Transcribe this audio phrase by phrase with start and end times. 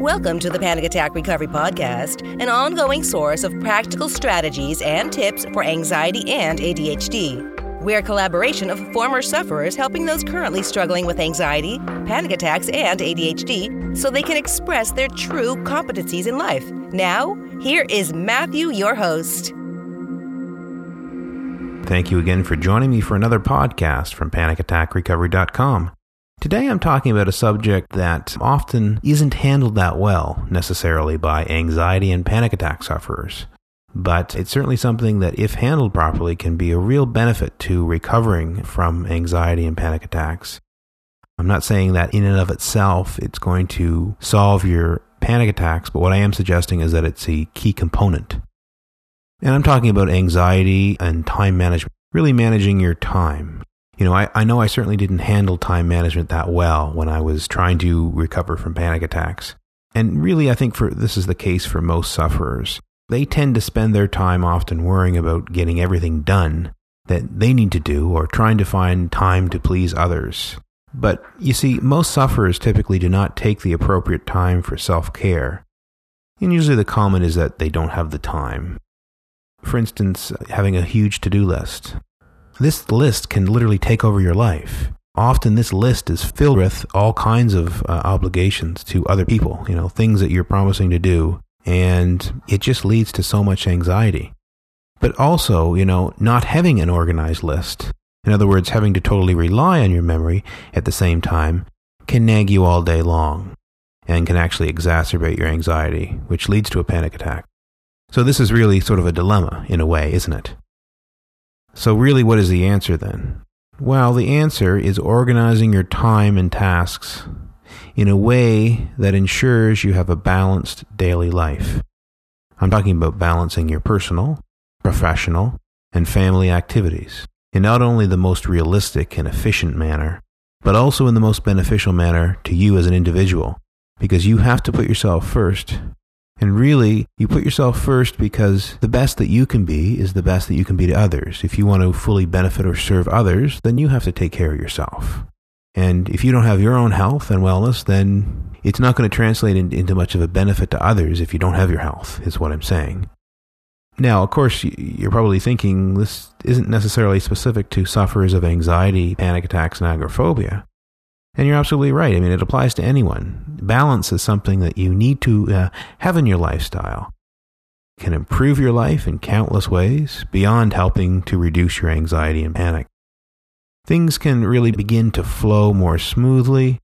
[0.00, 5.44] Welcome to the Panic Attack Recovery Podcast, an ongoing source of practical strategies and tips
[5.52, 7.82] for anxiety and ADHD.
[7.82, 12.98] We're a collaboration of former sufferers helping those currently struggling with anxiety, panic attacks, and
[12.98, 16.66] ADHD so they can express their true competencies in life.
[16.70, 19.52] Now, here is Matthew, your host.
[21.86, 25.90] Thank you again for joining me for another podcast from panicattackrecovery.com.
[26.40, 32.10] Today I'm talking about a subject that often isn't handled that well necessarily by anxiety
[32.10, 33.44] and panic attack sufferers.
[33.94, 38.62] But it's certainly something that, if handled properly, can be a real benefit to recovering
[38.62, 40.60] from anxiety and panic attacks.
[41.36, 45.90] I'm not saying that in and of itself it's going to solve your panic attacks,
[45.90, 48.40] but what I am suggesting is that it's a key component.
[49.42, 53.62] And I'm talking about anxiety and time management, really managing your time
[54.00, 57.20] you know, I, I know I certainly didn't handle time management that well when I
[57.20, 59.54] was trying to recover from panic attacks.
[59.94, 62.80] And really, I think for this is the case for most sufferers.
[63.10, 66.72] They tend to spend their time often worrying about getting everything done
[67.08, 70.56] that they need to do or trying to find time to please others.
[70.94, 75.66] But you see, most sufferers typically do not take the appropriate time for self care.
[76.40, 78.78] And usually the comment is that they don't have the time.
[79.60, 81.96] For instance, having a huge to do list.
[82.60, 84.90] This list can literally take over your life.
[85.14, 89.74] Often, this list is filled with all kinds of uh, obligations to other people, you
[89.74, 94.34] know, things that you're promising to do, and it just leads to so much anxiety.
[95.00, 97.92] But also, you know, not having an organized list,
[98.24, 100.44] in other words, having to totally rely on your memory
[100.74, 101.64] at the same time,
[102.06, 103.54] can nag you all day long
[104.06, 107.46] and can actually exacerbate your anxiety, which leads to a panic attack.
[108.10, 110.56] So, this is really sort of a dilemma in a way, isn't it?
[111.74, 113.42] So, really, what is the answer then?
[113.78, 117.24] Well, the answer is organizing your time and tasks
[117.96, 121.80] in a way that ensures you have a balanced daily life.
[122.60, 124.40] I'm talking about balancing your personal,
[124.82, 125.56] professional,
[125.92, 130.20] and family activities in not only the most realistic and efficient manner,
[130.62, 133.58] but also in the most beneficial manner to you as an individual,
[133.98, 135.80] because you have to put yourself first
[136.40, 140.22] and really, you put yourself first because the best that you can be is the
[140.22, 141.44] best that you can be to others.
[141.44, 144.52] If you want to fully benefit or serve others, then you have to take care
[144.52, 145.24] of yourself.
[145.74, 149.14] And if you don't have your own health and wellness, then it's not going to
[149.14, 152.40] translate into much of a benefit to others if you don't have your health, is
[152.40, 153.08] what I'm saying.
[153.98, 159.44] Now, of course, you're probably thinking this isn't necessarily specific to sufferers of anxiety, panic
[159.44, 160.64] attacks, and agoraphobia.
[161.34, 162.14] And you're absolutely right.
[162.14, 163.44] I mean, it applies to anyone.
[163.62, 165.68] Balance is something that you need to uh,
[165.98, 167.12] have in your lifestyle.
[167.96, 172.54] It can improve your life in countless ways beyond helping to reduce your anxiety and
[172.54, 172.86] panic.
[173.86, 176.78] Things can really begin to flow more smoothly.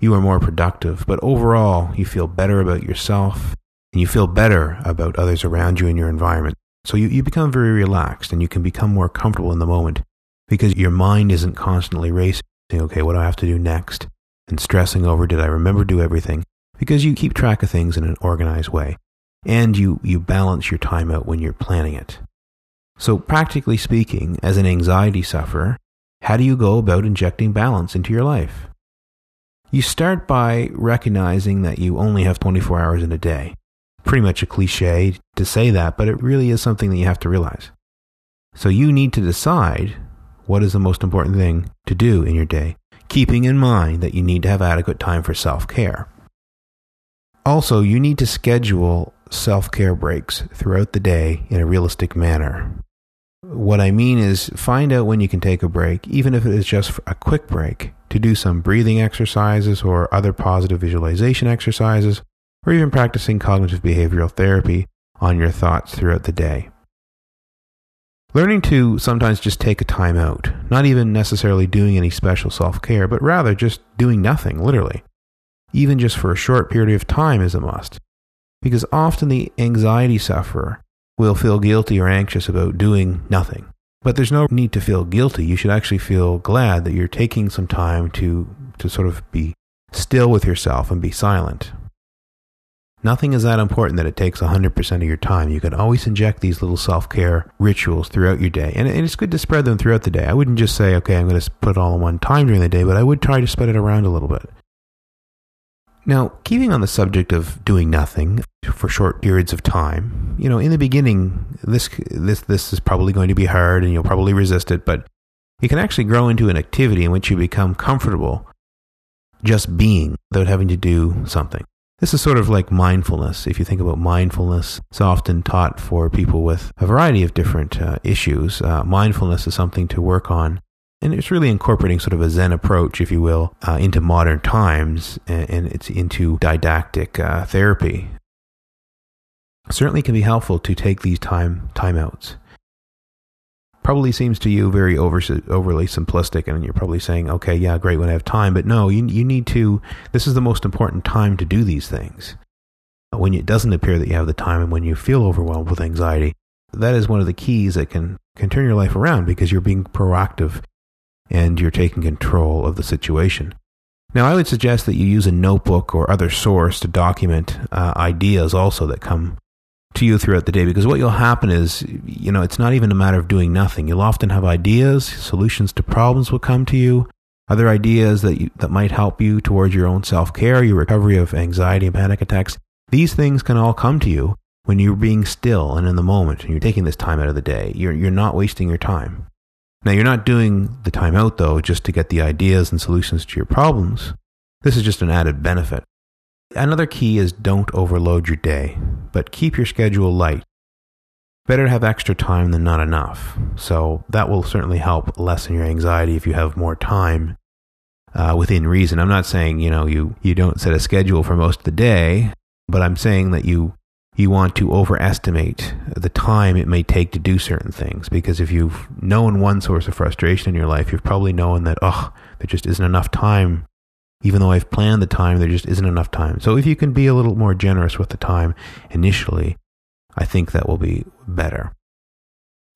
[0.00, 3.54] You are more productive, but overall, you feel better about yourself
[3.92, 6.54] and you feel better about others around you in your environment.
[6.84, 10.02] So you, you become very relaxed and you can become more comfortable in the moment
[10.48, 12.42] because your mind isn't constantly racing
[12.78, 14.06] okay, what do I have to do next?
[14.48, 16.44] And stressing over, did I remember do everything?
[16.78, 18.96] Because you keep track of things in an organized way.
[19.46, 22.18] And you, you balance your time out when you're planning it.
[22.98, 25.78] So, practically speaking, as an anxiety sufferer,
[26.22, 28.68] how do you go about injecting balance into your life?
[29.70, 33.54] You start by recognizing that you only have 24 hours in a day.
[34.04, 37.20] Pretty much a cliche to say that, but it really is something that you have
[37.20, 37.70] to realize.
[38.54, 39.96] So you need to decide
[40.50, 42.74] what is the most important thing to do in your day,
[43.06, 46.08] keeping in mind that you need to have adequate time for self care.
[47.46, 52.74] Also, you need to schedule self care breaks throughout the day in a realistic manner.
[53.42, 56.52] What I mean is, find out when you can take a break, even if it
[56.52, 62.22] is just a quick break, to do some breathing exercises or other positive visualization exercises,
[62.66, 64.88] or even practicing cognitive behavioral therapy
[65.20, 66.69] on your thoughts throughout the day.
[68.32, 72.80] Learning to sometimes just take a time out, not even necessarily doing any special self
[72.80, 75.02] care, but rather just doing nothing, literally.
[75.72, 77.98] Even just for a short period of time is a must.
[78.62, 80.80] Because often the anxiety sufferer
[81.18, 83.66] will feel guilty or anxious about doing nothing.
[84.02, 85.44] But there's no need to feel guilty.
[85.44, 88.48] You should actually feel glad that you're taking some time to,
[88.78, 89.54] to sort of be
[89.92, 91.72] still with yourself and be silent.
[93.02, 95.48] Nothing is that important that it takes 100% of your time.
[95.48, 98.72] You can always inject these little self care rituals throughout your day.
[98.76, 100.26] And it's good to spread them throughout the day.
[100.26, 102.60] I wouldn't just say, okay, I'm going to put it all in one time during
[102.60, 104.50] the day, but I would try to spread it around a little bit.
[106.04, 110.58] Now, keeping on the subject of doing nothing for short periods of time, you know,
[110.58, 114.32] in the beginning, this, this, this is probably going to be hard and you'll probably
[114.32, 115.06] resist it, but
[115.62, 118.46] it can actually grow into an activity in which you become comfortable
[119.42, 121.64] just being without having to do something.
[122.00, 123.46] This is sort of like mindfulness.
[123.46, 127.78] If you think about mindfulness, it's often taught for people with a variety of different
[127.78, 128.62] uh, issues.
[128.62, 130.62] Uh, mindfulness is something to work on.
[131.02, 134.40] And it's really incorporating sort of a Zen approach, if you will, uh, into modern
[134.40, 138.08] times, and, and it's into didactic uh, therapy.
[139.70, 142.36] certainly can be helpful to take these time timeouts
[143.82, 147.98] probably seems to you very over, overly simplistic and you're probably saying okay yeah great
[147.98, 149.80] when i have time but no you, you need to
[150.12, 152.36] this is the most important time to do these things.
[153.12, 155.80] When it doesn't appear that you have the time and when you feel overwhelmed with
[155.80, 156.34] anxiety
[156.72, 159.60] that is one of the keys that can can turn your life around because you're
[159.60, 160.62] being proactive
[161.28, 163.54] and you're taking control of the situation.
[164.14, 167.92] Now i would suggest that you use a notebook or other source to document uh,
[167.96, 169.38] ideas also that come
[170.00, 172.90] to you throughout the day because what you'll happen is you know it's not even
[172.90, 173.86] a matter of doing nothing.
[173.86, 177.08] You'll often have ideas solutions to problems will come to you
[177.48, 181.34] other ideas that you, that might help you towards your own self-care your recovery of
[181.34, 182.58] anxiety and panic attacks.
[182.88, 186.42] These things can all come to you when you're being still and in the moment
[186.42, 187.72] and you're taking this time out of the day.
[187.74, 189.26] You're you're not wasting your time.
[189.84, 193.26] Now you're not doing the time out though just to get the ideas and solutions
[193.26, 194.14] to your problems.
[194.62, 195.84] This is just an added benefit
[196.56, 198.76] Another key is don't overload your day,
[199.12, 200.42] but keep your schedule light.
[201.46, 203.38] Better to have extra time than not enough.
[203.54, 207.36] So that will certainly help lessen your anxiety if you have more time
[208.14, 208.98] uh, within reason.
[208.98, 211.70] I'm not saying you know you you don't set a schedule for most of the
[211.70, 212.32] day,
[212.68, 213.74] but I'm saying that you
[214.16, 218.50] you want to overestimate the time it may take to do certain things because if
[218.50, 222.46] you've known one source of frustration in your life, you've probably known that oh there
[222.46, 223.66] just isn't enough time
[224.22, 226.40] even though I've planned the time, there just isn't enough time.
[226.40, 228.54] So if you can be a little more generous with the time
[228.90, 229.56] initially,
[230.16, 231.72] I think that will be better.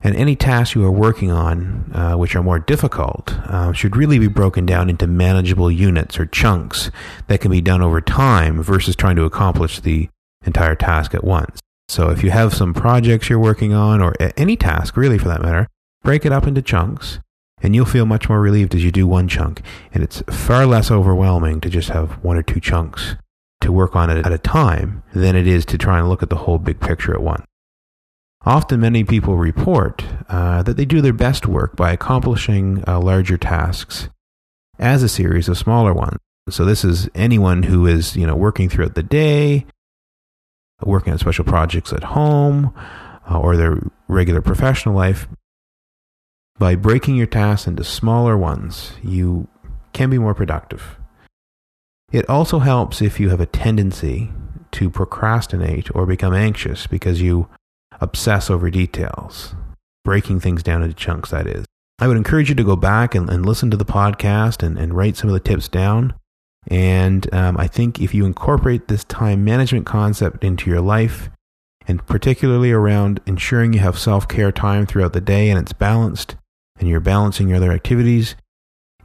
[0.01, 4.19] And any tasks you are working on, uh, which are more difficult, uh, should really
[4.19, 6.91] be broken down into manageable units or chunks
[7.27, 10.09] that can be done over time versus trying to accomplish the
[10.45, 11.59] entire task at once.
[11.89, 15.43] So if you have some projects you're working on, or any task really for that
[15.43, 15.69] matter,
[16.03, 17.19] break it up into chunks
[17.65, 19.63] and you'll feel much more relieved as you do one chunk.
[19.95, 23.17] And it's far less overwhelming to just have one or two chunks
[23.63, 26.29] to work on it at a time than it is to try and look at
[26.29, 27.47] the whole big picture at once.
[28.45, 33.39] Often, many people report uh, that they do their best work by accomplishing uh, larger
[33.39, 34.11] tasks
[34.79, 36.19] as a series of smaller ones.
[36.51, 39.65] So, this is anyone who is, you know, working throughout the day,
[40.83, 42.75] working on special projects at home,
[43.31, 43.79] uh, or their
[44.09, 45.27] regular professional life.
[46.59, 49.49] By breaking your tasks into smaller ones, you
[49.93, 50.99] can be more productive.
[52.13, 54.31] It also helps if you have a tendency
[54.73, 57.49] to procrastinate or become anxious because you
[58.01, 59.55] obsess over details,
[60.05, 61.65] breaking things down into chunks, that is.
[61.99, 64.95] I would encourage you to go back and, and listen to the podcast and, and
[64.95, 66.15] write some of the tips down.
[66.69, 71.31] And um, I think if you incorporate this time management concept into your life,
[71.87, 76.37] and particularly around ensuring you have self care time throughout the day and it's balanced,
[76.79, 78.37] and you're balancing your other activities,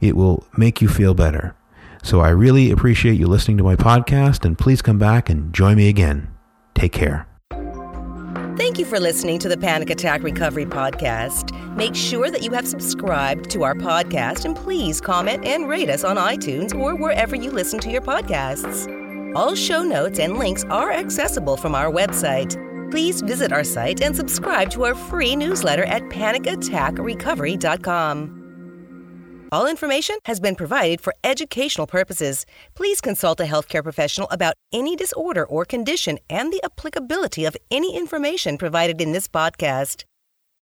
[0.00, 1.54] it will make you feel better.
[2.02, 5.76] So I really appreciate you listening to my podcast, and please come back and join
[5.76, 6.28] me again.
[6.74, 7.26] Take care.
[8.56, 11.56] Thank you for listening to the Panic Attack Recovery Podcast.
[11.76, 16.04] Make sure that you have subscribed to our podcast and please comment and rate us
[16.04, 18.86] on iTunes or wherever you listen to your podcasts.
[19.34, 22.54] All show notes and links are accessible from our website
[22.90, 28.40] please visit our site and subscribe to our free newsletter at panicattackrecovery.com.
[29.52, 32.46] All information has been provided for educational purposes.
[32.76, 37.96] Please consult a healthcare professional about any disorder or condition and the applicability of any
[37.96, 40.04] information provided in this podcast.